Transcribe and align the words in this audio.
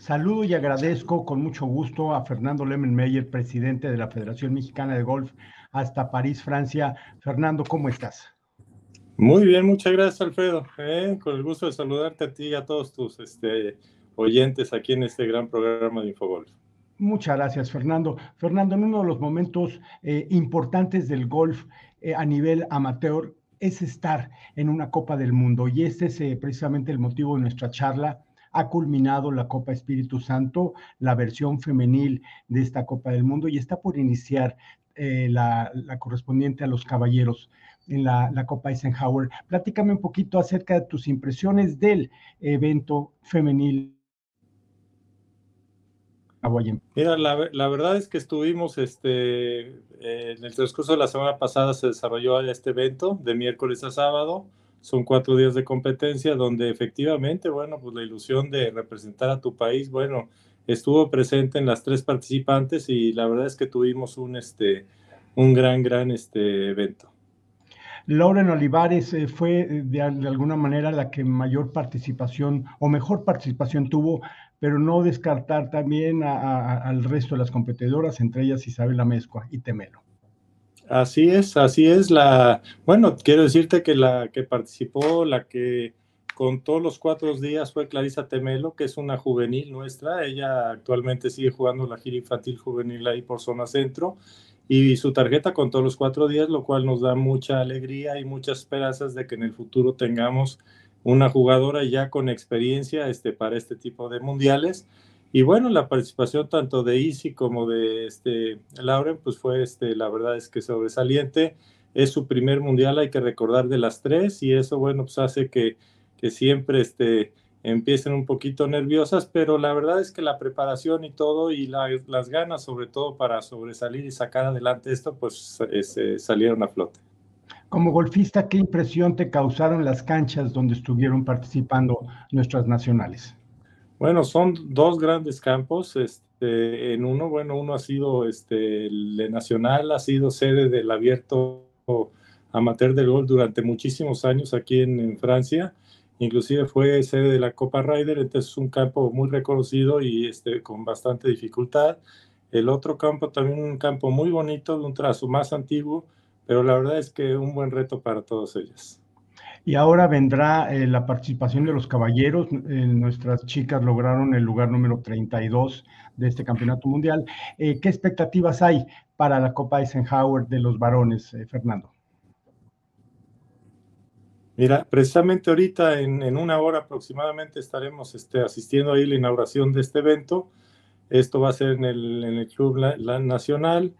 Saludo 0.00 0.44
y 0.44 0.54
agradezco 0.54 1.26
con 1.26 1.42
mucho 1.42 1.66
gusto 1.66 2.14
a 2.14 2.24
Fernando 2.24 2.64
Lemmenmeyer, 2.64 3.28
presidente 3.28 3.90
de 3.90 3.98
la 3.98 4.08
Federación 4.08 4.54
Mexicana 4.54 4.96
de 4.96 5.02
Golf, 5.02 5.30
hasta 5.72 6.10
París, 6.10 6.42
Francia. 6.42 6.96
Fernando, 7.20 7.64
¿cómo 7.64 7.90
estás? 7.90 8.34
Muy 9.18 9.44
bien, 9.44 9.66
muchas 9.66 9.92
gracias, 9.92 10.22
Alfredo. 10.22 10.64
Eh, 10.78 11.18
con 11.22 11.36
el 11.36 11.42
gusto 11.42 11.66
de 11.66 11.72
saludarte 11.72 12.24
a 12.24 12.32
ti 12.32 12.46
y 12.46 12.54
a 12.54 12.64
todos 12.64 12.94
tus 12.94 13.20
este, 13.20 13.76
oyentes 14.14 14.72
aquí 14.72 14.94
en 14.94 15.02
este 15.02 15.26
gran 15.26 15.50
programa 15.50 16.00
de 16.00 16.08
Infogolf. 16.08 16.50
Muchas 16.96 17.36
gracias, 17.36 17.70
Fernando. 17.70 18.16
Fernando, 18.38 18.76
en 18.76 18.84
uno 18.84 19.02
de 19.02 19.06
los 19.06 19.20
momentos 19.20 19.82
eh, 20.02 20.26
importantes 20.30 21.08
del 21.08 21.26
golf 21.26 21.66
eh, 22.00 22.14
a 22.14 22.24
nivel 22.24 22.66
amateur 22.70 23.34
es 23.58 23.82
estar 23.82 24.30
en 24.56 24.70
una 24.70 24.90
Copa 24.90 25.18
del 25.18 25.34
Mundo 25.34 25.68
y 25.68 25.82
este 25.82 26.06
es 26.06 26.38
precisamente 26.38 26.90
el 26.90 26.98
motivo 26.98 27.36
de 27.36 27.42
nuestra 27.42 27.68
charla 27.70 28.24
ha 28.52 28.68
culminado 28.68 29.30
la 29.30 29.48
Copa 29.48 29.72
Espíritu 29.72 30.20
Santo, 30.20 30.74
la 30.98 31.14
versión 31.14 31.60
femenil 31.60 32.22
de 32.48 32.62
esta 32.62 32.86
Copa 32.86 33.10
del 33.10 33.24
Mundo 33.24 33.48
y 33.48 33.58
está 33.58 33.80
por 33.80 33.98
iniciar 33.98 34.56
eh, 34.96 35.28
la, 35.30 35.72
correspondiente 35.98 36.64
a 36.64 36.66
los 36.66 36.84
caballeros 36.84 37.50
en 37.86 38.04
la, 38.04 38.44
Copa 38.46 38.70
Eisenhower. 38.70 39.28
Platícame 39.46 39.92
un 39.92 40.00
poquito 40.00 40.38
acerca 40.38 40.74
de 40.74 40.86
tus 40.86 41.08
impresiones 41.08 41.78
del 41.78 42.10
evento 42.40 43.12
femenil. 43.22 43.96
Mira, 46.96 47.18
la, 47.18 47.68
verdad 47.68 47.96
es 47.96 48.08
que 48.08 48.16
estuvimos, 48.16 48.78
este, 48.78 49.68
en 50.00 50.44
el 50.44 50.54
transcurso 50.54 50.92
de 50.92 50.98
la 50.98 51.06
semana 51.06 51.38
pasada 51.38 51.74
se 51.74 51.88
desarrolló 51.88 52.40
este 52.40 52.70
evento 52.70 53.18
de 53.22 53.34
miércoles 53.34 53.84
a 53.84 53.90
sábado 53.90 54.46
son 54.80 55.04
cuatro 55.04 55.36
días 55.36 55.54
de 55.54 55.64
competencia 55.64 56.34
donde 56.34 56.70
efectivamente, 56.70 57.48
bueno, 57.48 57.78
pues 57.80 57.94
la 57.94 58.02
ilusión 58.02 58.50
de 58.50 58.70
representar 58.70 59.30
a 59.30 59.40
tu 59.40 59.56
país, 59.56 59.90
bueno, 59.90 60.28
estuvo 60.66 61.10
presente 61.10 61.58
en 61.58 61.66
las 61.66 61.82
tres 61.82 62.02
participantes 62.02 62.88
y 62.88 63.12
la 63.12 63.26
verdad 63.26 63.46
es 63.46 63.56
que 63.56 63.66
tuvimos 63.66 64.18
un, 64.18 64.36
este, 64.36 64.86
un 65.34 65.54
gran, 65.54 65.82
gran 65.82 66.10
este, 66.10 66.70
evento. 66.70 67.10
Lauren 68.06 68.50
Olivares 68.50 69.12
eh, 69.12 69.28
fue 69.28 69.60
eh, 69.60 69.82
de, 69.84 70.02
alguna 70.02 70.56
manera 70.56 70.90
la 70.90 71.10
que 71.10 71.24
mayor 71.24 71.72
participación 71.72 72.64
o 72.78 72.88
mejor 72.88 73.24
participación 73.24 73.88
tuvo, 73.88 74.20
pero 74.58 74.78
no 74.78 75.02
descartar 75.02 75.70
también 75.70 76.22
al 76.22 77.04
resto 77.04 77.34
de 77.34 77.38
las 77.38 77.50
competidoras, 77.50 78.20
entre 78.20 78.42
ellas 78.42 78.66
Isabel 78.66 79.00
Amezcua 79.00 79.46
y 79.50 79.58
Temelo. 79.58 80.02
Así 80.90 81.30
es, 81.30 81.56
así 81.56 81.86
es 81.86 82.10
la, 82.10 82.62
bueno, 82.84 83.16
quiero 83.16 83.44
decirte 83.44 83.84
que 83.84 83.94
la 83.94 84.28
que 84.32 84.42
participó, 84.42 85.24
la 85.24 85.44
que 85.46 85.94
contó 86.34 86.80
los 86.80 86.98
cuatro 86.98 87.32
días 87.38 87.72
fue 87.72 87.86
Clarisa 87.86 88.26
Temelo, 88.26 88.74
que 88.74 88.82
es 88.82 88.96
una 88.96 89.16
juvenil 89.16 89.70
nuestra, 89.70 90.24
ella 90.26 90.70
actualmente 90.70 91.30
sigue 91.30 91.52
jugando 91.52 91.86
la 91.86 91.96
gira 91.96 92.16
infantil 92.16 92.58
juvenil 92.58 93.06
ahí 93.06 93.22
por 93.22 93.40
zona 93.40 93.68
centro, 93.68 94.16
y 94.66 94.96
su 94.96 95.12
tarjeta 95.12 95.54
contó 95.54 95.80
los 95.80 95.96
cuatro 95.96 96.26
días, 96.26 96.48
lo 96.48 96.64
cual 96.64 96.84
nos 96.84 97.00
da 97.00 97.14
mucha 97.14 97.60
alegría 97.60 98.18
y 98.18 98.24
muchas 98.24 98.58
esperanzas 98.58 99.14
de 99.14 99.28
que 99.28 99.36
en 99.36 99.44
el 99.44 99.52
futuro 99.52 99.94
tengamos 99.94 100.58
una 101.04 101.28
jugadora 101.28 101.84
ya 101.84 102.10
con 102.10 102.28
experiencia 102.28 103.08
este, 103.08 103.32
para 103.32 103.56
este 103.56 103.76
tipo 103.76 104.08
de 104.08 104.18
mundiales 104.18 104.88
y 105.32 105.42
bueno, 105.42 105.68
la 105.68 105.88
participación 105.88 106.48
tanto 106.48 106.82
de 106.82 107.00
Easy 107.00 107.34
como 107.34 107.68
de 107.68 108.06
este, 108.06 108.60
Lauren, 108.80 109.18
pues 109.18 109.38
fue, 109.38 109.62
este, 109.62 109.94
la 109.94 110.08
verdad 110.08 110.36
es 110.36 110.48
que 110.48 110.60
sobresaliente. 110.62 111.56
Es 111.94 112.10
su 112.12 112.26
primer 112.26 112.60
mundial, 112.60 112.98
hay 112.98 113.10
que 113.10 113.20
recordar 113.20 113.68
de 113.68 113.78
las 113.78 114.00
tres, 114.02 114.42
y 114.42 114.52
eso, 114.52 114.78
bueno, 114.78 115.04
pues 115.04 115.18
hace 115.18 115.48
que, 115.50 115.76
que 116.16 116.30
siempre 116.30 116.80
este, 116.80 117.32
empiecen 117.62 118.12
un 118.12 118.26
poquito 118.26 118.66
nerviosas, 118.66 119.26
pero 119.26 119.58
la 119.58 119.72
verdad 119.72 120.00
es 120.00 120.12
que 120.12 120.22
la 120.22 120.38
preparación 120.38 121.04
y 121.04 121.10
todo, 121.10 121.50
y 121.50 121.66
las 121.66 122.28
ganas, 122.28 122.64
sobre 122.64 122.86
todo 122.86 123.16
para 123.16 123.42
sobresalir 123.42 124.04
y 124.04 124.10
sacar 124.10 124.46
adelante 124.46 124.92
esto, 124.92 125.14
pues 125.16 125.58
eh, 125.70 126.18
salieron 126.18 126.62
a 126.62 126.68
flote. 126.68 127.00
Como 127.68 127.92
golfista, 127.92 128.48
¿qué 128.48 128.58
impresión 128.58 129.14
te 129.14 129.30
causaron 129.30 129.84
las 129.84 130.02
canchas 130.02 130.52
donde 130.52 130.74
estuvieron 130.74 131.24
participando 131.24 132.00
nuestras 132.32 132.66
nacionales? 132.66 133.36
Bueno, 134.00 134.24
son 134.24 134.54
dos 134.72 134.98
grandes 134.98 135.42
campos. 135.42 135.94
Este, 135.94 136.94
en 136.94 137.04
uno, 137.04 137.28
bueno, 137.28 137.54
uno 137.60 137.74
ha 137.74 137.78
sido 137.78 138.26
este, 138.26 138.86
el 138.86 139.30
nacional, 139.30 139.92
ha 139.92 139.98
sido 139.98 140.30
sede 140.30 140.70
del 140.70 140.90
abierto 140.90 141.66
amateur 142.50 142.94
del 142.94 143.10
golf 143.10 143.28
durante 143.28 143.60
muchísimos 143.60 144.24
años 144.24 144.54
aquí 144.54 144.80
en, 144.80 145.18
Francia. 145.18 145.74
Inclusive 146.18 146.64
fue 146.64 147.02
sede 147.02 147.28
de 147.28 147.38
la 147.38 147.52
Copa 147.52 147.82
Ryder, 147.82 148.18
entonces 148.20 148.50
es 148.52 148.56
un 148.56 148.70
campo 148.70 149.10
muy 149.10 149.28
reconocido 149.28 150.00
y 150.00 150.28
este, 150.28 150.62
con 150.62 150.86
bastante 150.86 151.28
dificultad. 151.28 151.98
El 152.52 152.70
otro 152.70 152.96
campo 152.96 153.28
también 153.28 153.62
un 153.62 153.76
campo 153.76 154.10
muy 154.10 154.30
bonito, 154.30 154.78
de 154.78 154.84
un 154.86 154.94
trazo 154.94 155.28
más 155.28 155.52
antiguo, 155.52 156.06
pero 156.46 156.62
la 156.62 156.72
verdad 156.72 156.98
es 156.98 157.10
que 157.10 157.36
un 157.36 157.54
buen 157.54 157.70
reto 157.70 158.00
para 158.00 158.22
todos 158.22 158.56
ellas. 158.56 158.98
Y 159.64 159.74
ahora 159.74 160.06
vendrá 160.06 160.72
eh, 160.72 160.86
la 160.86 161.04
participación 161.04 161.64
de 161.66 161.72
los 161.72 161.86
caballeros. 161.86 162.48
Eh, 162.50 162.56
nuestras 162.56 163.44
chicas 163.44 163.82
lograron 163.82 164.34
el 164.34 164.42
lugar 164.42 164.70
número 164.70 165.00
32 165.00 165.84
de 166.16 166.28
este 166.28 166.44
campeonato 166.44 166.88
mundial. 166.88 167.24
Eh, 167.58 167.78
¿Qué 167.80 167.88
expectativas 167.88 168.62
hay 168.62 168.86
para 169.16 169.38
la 169.38 169.52
Copa 169.52 169.80
Eisenhower 169.80 170.46
de 170.46 170.60
los 170.60 170.78
varones, 170.78 171.36
Fernando? 171.50 171.92
Mira, 174.56 174.86
precisamente 174.88 175.50
ahorita 175.50 176.00
en, 176.00 176.36
una 176.36 176.58
hora 176.58 176.80
aproximadamente 176.80 177.60
estaremos 177.60 178.14
este, 178.14 178.40
asistiendo 178.42 178.92
ahí 178.92 179.04
a 179.04 179.06
la 179.06 179.14
inauguración 179.14 179.72
de 179.72 179.80
este 179.80 180.00
evento. 180.00 180.50
Esto 181.08 181.40
va 181.40 181.50
a 181.50 181.54
ser 181.54 181.72
en 181.72 181.84
el, 181.84 182.48
Club 182.54 182.76
la 182.76 183.18
Nacional. 183.18 183.94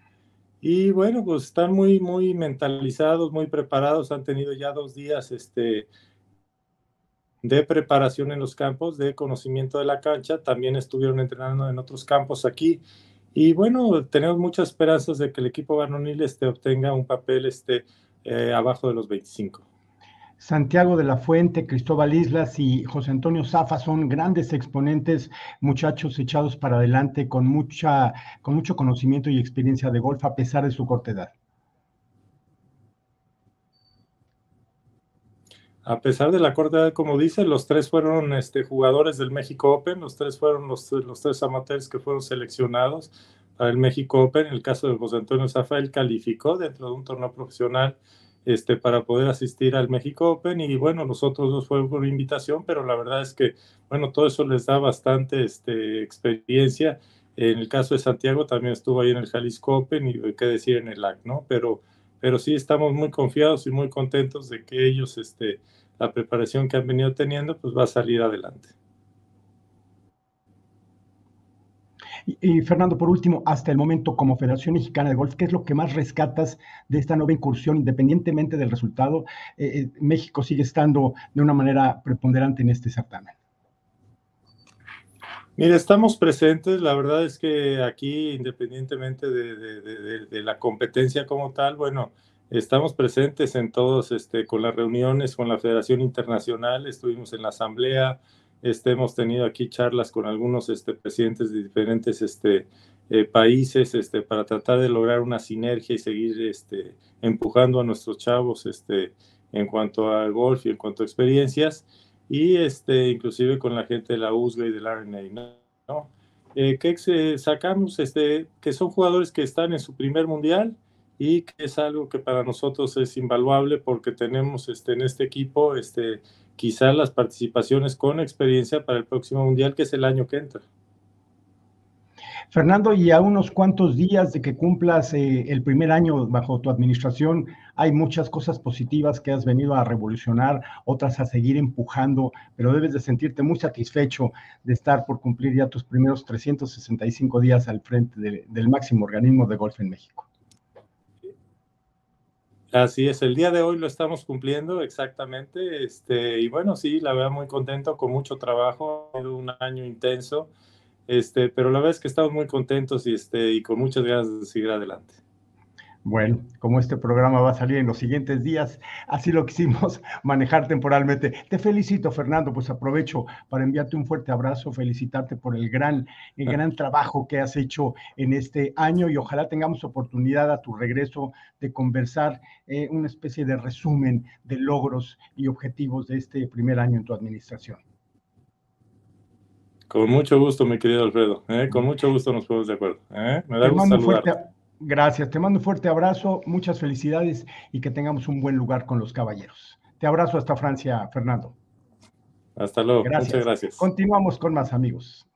Y 0.61 0.91
bueno, 0.91 1.25
pues 1.25 1.45
están 1.45 1.73
muy, 1.73 2.01
muy 2.01 2.35
mentalizados, 2.35 3.33
muy 3.33 3.47
preparados, 3.47 4.13
han 4.13 4.25
tenido 4.25 4.53
ya 4.53 4.73
dos 4.73 4.95
días 4.95 5.33
este, 5.33 5.89
de 7.43 7.65
preparación 7.65 8.33
en 8.33 8.41
los 8.41 8.55
campos, 8.55 8.99
de 8.99 9.15
conocimiento 9.15 9.79
de 9.79 9.87
la 9.87 10.01
cancha, 10.01 10.43
también 10.43 10.77
estuvieron 10.77 11.21
entrenando 11.21 11.69
en 11.69 11.79
otros 11.79 12.05
campos 12.05 12.45
aquí. 12.45 12.81
Y 13.33 13.53
bueno, 13.55 14.07
tenemos 14.07 14.39
muchas 14.39 14.69
esperanzas 14.71 15.19
de 15.19 15.33
que 15.33 15.41
el 15.41 15.47
equipo 15.47 15.77
varonil 15.77 16.21
este, 16.23 16.47
obtenga 16.47 16.93
un 16.93 17.07
papel 17.07 17.47
este, 17.47 17.85
eh, 18.25 18.53
abajo 18.53 18.89
de 18.89 18.95
los 18.95 19.09
25. 19.09 19.63
Santiago 20.41 20.97
de 20.97 21.05
la 21.05 21.19
Fuente, 21.19 21.67
Cristóbal 21.67 22.15
Islas 22.15 22.59
y 22.59 22.83
José 22.85 23.11
Antonio 23.11 23.45
Zafa 23.45 23.79
son 23.79 24.09
grandes 24.09 24.55
exponentes, 24.55 25.31
muchachos 25.61 26.19
echados 26.19 26.57
para 26.57 26.79
adelante 26.79 27.29
con, 27.29 27.47
mucha, 27.47 28.15
con 28.41 28.55
mucho 28.55 28.75
conocimiento 28.75 29.29
y 29.29 29.39
experiencia 29.39 29.91
de 29.91 29.99
golf 29.99 30.25
a 30.25 30.35
pesar 30.35 30.65
de 30.65 30.71
su 30.71 30.87
corta 30.87 31.11
edad. 31.11 31.33
A 35.83 36.01
pesar 36.01 36.31
de 36.31 36.41
la 36.41 36.55
corta 36.55 36.79
edad, 36.79 36.93
como 36.95 37.19
dice, 37.19 37.45
los 37.45 37.67
tres 37.67 37.91
fueron 37.91 38.33
este, 38.33 38.65
jugadores 38.65 39.19
del 39.19 39.31
México 39.31 39.71
Open, 39.75 40.01
los 40.01 40.17
tres 40.17 40.39
fueron 40.39 40.69
los, 40.69 40.91
los 40.91 41.21
tres 41.21 41.43
amateurs 41.43 41.87
que 41.91 41.99
fueron 41.99 42.23
seleccionados 42.23 43.13
para 43.59 43.69
el 43.69 43.77
México 43.77 44.23
Open. 44.23 44.47
En 44.47 44.55
el 44.55 44.63
caso 44.63 44.89
de 44.89 44.97
José 44.97 45.17
Antonio 45.17 45.47
Zafa, 45.49 45.77
él 45.77 45.91
calificó 45.91 46.57
dentro 46.57 46.87
de 46.87 46.93
un 46.95 47.05
torneo 47.05 47.31
profesional 47.31 47.99
este, 48.45 48.77
para 48.77 49.05
poder 49.05 49.29
asistir 49.29 49.77
al 49.77 49.89
México 49.89 50.31
Open 50.31 50.61
y 50.61 50.77
bueno, 50.77 51.05
los 51.05 51.23
otros 51.23 51.51
dos 51.51 51.69
fueron 51.69 51.89
por 51.89 52.07
invitación, 52.07 52.65
pero 52.65 52.85
la 52.85 52.97
verdad 52.97 53.23
es 53.23 53.35
que, 53.35 53.55
bueno, 53.89 54.13
todo 54.13 54.27
eso 54.27 54.47
les 54.47 54.67
da 54.67 54.79
bastante 54.79 55.45
este, 55.45 56.03
experiencia. 56.03 57.01
En 57.37 57.59
el 57.59 57.69
caso 57.69 57.95
de 57.95 58.01
Santiago 58.01 58.47
también 58.47 58.73
estuvo 58.73 59.01
ahí 59.01 59.11
en 59.11 59.19
el 59.19 59.27
Jalisco 59.27 59.77
Open 59.77 60.09
y 60.09 60.35
qué 60.35 60.47
decir 60.47 60.77
en 60.79 60.89
el 60.89 61.01
LAC, 61.01 61.21
¿no? 61.25 61.45
Pero, 61.49 61.83
pero 62.21 62.39
sí 62.39 62.55
estamos 62.55 62.93
muy 62.93 63.11
confiados 63.11 63.67
y 63.67 63.71
muy 63.71 63.89
contentos 63.89 64.49
de 64.49 64.65
que 64.65 64.87
ellos, 64.89 65.17
este, 65.19 65.61
la 65.99 66.13
preparación 66.13 66.69
que 66.69 66.77
han 66.77 66.87
venido 66.87 67.15
teniendo, 67.15 67.57
pues 67.59 67.77
va 67.77 67.85
a 67.85 67.87
salir 67.87 68.23
adelante. 68.23 68.80
Y, 72.27 72.61
Fernando, 72.63 72.99
por 72.99 73.09
último, 73.09 73.43
hasta 73.47 73.71
el 73.71 73.77
momento, 73.77 74.17
como 74.17 74.37
Federación 74.37 74.75
Mexicana 74.75 75.11
de 75.11 75.17
Golf, 75.17 75.35
¿qué 75.35 75.47
es 75.47 75.53
lo 75.53 75.65
que 75.65 75.75
más 75.75 75.95
rescatas 75.95 76.59
de 76.89 76.99
esta 76.99 77.17
nueva 77.17 77.33
incursión? 77.33 77.77
Independientemente 77.77 78.57
del 78.57 78.71
resultado, 78.71 79.25
eh, 79.57 79.71
eh, 79.75 79.91
México 80.01 80.43
sigue 80.43 80.63
estando 80.63 81.15
de 81.35 81.43
una 81.43 81.55
manera 81.55 82.03
preponderante 82.03 82.63
en 82.63 82.71
este 82.71 82.91
certamen. 82.91 83.35
Mira, 85.57 85.77
estamos 85.77 86.17
presentes, 86.17 86.81
la 86.81 86.95
verdad 86.95 87.25
es 87.25 87.39
que 87.39 87.83
aquí, 87.83 88.31
independientemente 88.31 89.29
de, 89.29 90.43
la 90.43 90.59
competencia 90.59 91.27
como 91.27 91.53
tal, 91.53 91.77
bueno, 91.77 92.13
estamos 92.49 92.95
presentes 92.95 93.55
en 93.57 93.71
todos, 93.71 94.11
este, 94.11 94.47
con 94.47 94.63
las 94.63 94.75
reuniones 94.75 95.37
con 95.37 95.49
la 95.49 95.59
Federación 95.59 96.01
Internacional, 96.01 96.87
estuvimos 96.87 97.35
en 97.35 97.43
la 97.43 97.49
Asamblea, 97.49 98.21
este, 98.63 98.91
hemos 98.91 99.15
tenido 99.15 99.45
aquí 99.47 99.69
charlas 99.69 100.11
con 100.11 100.27
algunos 100.27 100.69
este, 100.69 100.95
presidentes 100.95 101.53
de 101.53 101.63
diferentes 101.63 102.23
este, 102.23 102.67
eh, 103.09 103.25
países 103.25 103.95
este, 103.95 104.23
para 104.23 104.45
tratar 104.45 104.79
de 104.81 104.89
lograr 104.89 105.21
una 105.21 105.39
sinergia 105.39 105.95
y 105.95 105.99
seguir 105.99 106.41
este, 106.43 106.95
empujando 107.23 107.81
a 107.81 107.85
nuestros 107.85 108.19
chavos 108.19 108.67
este, 108.67 109.15
en 109.53 109.67
cuanto 109.67 110.13
a 110.13 110.29
golf 110.29 110.67
y 110.67 110.71
en 110.71 110.77
cuanto 110.77 111.03
a 111.03 111.07
experiencias, 111.07 111.85
y 112.29 112.57
este, 112.57 113.09
inclusive 113.09 113.59
con 113.59 113.75
la 113.75 113.85
gente 113.85 114.13
de 114.13 114.19
la 114.21 114.33
USGA 114.33 114.67
y 114.67 114.71
del 114.71 114.85
RNA. 114.85 115.57
¿no? 115.89 116.09
Eh, 116.55 116.79
que 116.79 117.39
sacamos 117.39 117.99
este, 117.99 118.47
que 118.61 118.73
son 118.73 118.91
jugadores 118.91 119.33
que 119.33 119.43
están 119.43 119.73
en 119.73 119.81
su 119.81 119.95
primer 119.95 120.27
mundial 120.27 120.77
y 121.19 121.43
que 121.43 121.65
es 121.65 121.79
algo 121.79 122.09
que 122.09 122.19
para 122.19 122.43
nosotros 122.43 122.97
es 122.97 123.17
invaluable 123.17 123.79
porque 123.79 124.11
tenemos 124.11 124.69
este, 124.69 124.93
en 124.93 125.03
este 125.03 125.25
equipo 125.25 125.77
este, 125.77 126.23
quizás 126.57 126.95
las 126.95 127.11
participaciones 127.11 127.97
con 127.97 128.21
experiencia 128.21 128.85
para 128.85 128.99
el 128.99 129.07
próximo 129.07 129.45
mundial, 129.45 129.75
que 129.75 129.83
es 129.83 129.93
el 129.93 130.05
año 130.05 130.27
que 130.27 130.37
entra. 130.39 130.63
Fernando, 132.51 132.93
y 132.93 133.13
a 133.13 133.21
unos 133.21 133.53
cuantos 133.53 133.97
días 133.97 134.33
de 134.33 134.43
que 134.43 134.57
cumplas 134.57 135.15
eh, 135.15 135.45
el 135.49 135.63
primer 135.63 135.93
año 135.93 136.27
bajo 136.27 136.61
tu 136.61 136.69
administración, 136.69 137.47
hay 137.77 137.93
muchas 137.93 138.29
cosas 138.29 138.59
positivas 138.59 139.21
que 139.21 139.31
has 139.31 139.45
venido 139.45 139.75
a 139.75 139.85
revolucionar, 139.85 140.61
otras 140.85 141.21
a 141.21 141.27
seguir 141.27 141.57
empujando, 141.57 142.33
pero 142.57 142.73
debes 142.73 142.93
de 142.93 142.99
sentirte 142.99 143.45
muy 143.45 143.59
satisfecho 143.59 144.33
de 144.65 144.73
estar 144.73 145.07
por 145.07 145.21
cumplir 145.21 145.55
ya 145.55 145.69
tus 145.69 145.85
primeros 145.85 146.25
365 146.25 147.41
días 147.41 147.69
al 147.69 147.81
frente 147.81 148.45
del 148.49 148.69
máximo 148.69 149.05
organismo 149.05 149.47
de 149.47 149.57
golf 149.57 149.79
en 149.79 149.91
México. 149.91 150.27
Así 152.73 153.09
es, 153.09 153.21
el 153.23 153.35
día 153.35 153.51
de 153.51 153.63
hoy 153.63 153.79
lo 153.79 153.87
estamos 153.89 154.25
cumpliendo 154.25 154.81
exactamente, 154.83 155.83
este, 155.83 156.41
y 156.41 156.49
bueno, 156.49 156.77
sí, 156.77 157.01
la 157.01 157.13
verdad 157.13 157.31
muy 157.33 157.49
contento, 157.49 157.97
con 157.97 158.13
mucho 158.13 158.37
trabajo, 158.39 159.11
ha 159.13 159.19
sido 159.19 159.35
un 159.37 159.51
año 159.59 159.85
intenso, 159.85 160.49
este, 161.09 161.49
pero 161.49 161.71
la 161.71 161.81
verdad 161.81 161.93
es 161.93 162.01
que 162.01 162.07
estamos 162.09 162.33
muy 162.33 162.47
contentos 162.47 163.07
y, 163.09 163.15
este, 163.15 163.51
y 163.53 163.63
con 163.63 163.79
muchas 163.79 164.05
ganas 164.05 164.41
de 164.41 164.47
seguir 164.47 164.71
adelante. 164.71 165.15
Bueno, 166.03 166.41
como 166.61 166.81
este 166.81 166.97
programa 166.97 167.43
va 167.43 167.51
a 167.51 167.55
salir 167.55 167.77
en 167.77 167.87
los 167.87 167.99
siguientes 167.99 168.43
días, 168.43 168.81
así 169.07 169.33
lo 169.33 169.45
quisimos 169.45 170.01
manejar 170.23 170.67
temporalmente. 170.67 171.35
Te 171.51 171.59
felicito, 171.59 172.11
Fernando, 172.11 172.55
pues 172.55 172.71
aprovecho 172.71 173.27
para 173.51 173.65
enviarte 173.65 173.97
un 173.97 174.07
fuerte 174.07 174.33
abrazo, 174.33 174.73
felicitarte 174.73 175.37
por 175.37 175.55
el 175.55 175.69
gran, 175.69 176.07
el 176.39 176.49
ah. 176.49 176.53
gran 176.53 176.75
trabajo 176.75 177.29
que 177.29 177.39
has 177.39 177.55
hecho 177.55 177.95
en 178.17 178.33
este 178.33 178.73
año 178.77 179.11
y 179.11 179.19
ojalá 179.19 179.49
tengamos 179.51 179.85
oportunidad 179.85 180.51
a 180.51 180.63
tu 180.63 180.75
regreso 180.75 181.33
de 181.61 181.71
conversar 181.71 182.41
eh, 182.67 182.89
una 182.91 183.07
especie 183.07 183.45
de 183.45 183.59
resumen 183.59 184.25
de 184.45 184.57
logros 184.57 185.19
y 185.37 185.49
objetivos 185.49 186.07
de 186.07 186.17
este 186.17 186.47
primer 186.47 186.81
año 186.81 186.99
en 186.99 187.05
tu 187.05 187.13
administración. 187.13 187.79
Con 189.87 190.09
mucho 190.09 190.39
gusto, 190.39 190.65
mi 190.65 190.79
querido 190.79 191.03
Alfredo. 191.03 191.45
¿eh? 191.49 191.69
Con 191.71 191.85
mucho 191.85 192.11
gusto 192.11 192.33
nos 192.33 192.47
ponemos 192.47 192.69
de 192.69 192.75
acuerdo. 192.75 193.01
¿eh? 193.11 193.43
Me 193.49 193.59
da 193.59 193.69
gusto 193.69 193.99
gracias, 194.81 195.31
te 195.31 195.39
mando 195.39 195.59
un 195.59 195.65
fuerte 195.65 195.89
abrazo, 195.89 196.41
muchas 196.47 196.81
felicidades 196.81 197.47
y 197.73 197.81
que 197.81 197.91
tengamos 197.91 198.27
un 198.29 198.41
buen 198.41 198.57
lugar 198.57 198.87
con 198.87 198.99
los 198.99 199.13
caballeros. 199.13 199.79
Te 199.99 200.07
abrazo 200.07 200.39
hasta 200.39 200.57
Francia, 200.57 201.09
Fernando. 201.13 201.55
Hasta 202.57 202.83
luego. 202.83 203.05
Muchas 203.05 203.45
gracias. 203.45 203.77
Continuamos 203.77 204.39
con 204.39 204.55
más 204.55 204.73
amigos. 204.73 205.30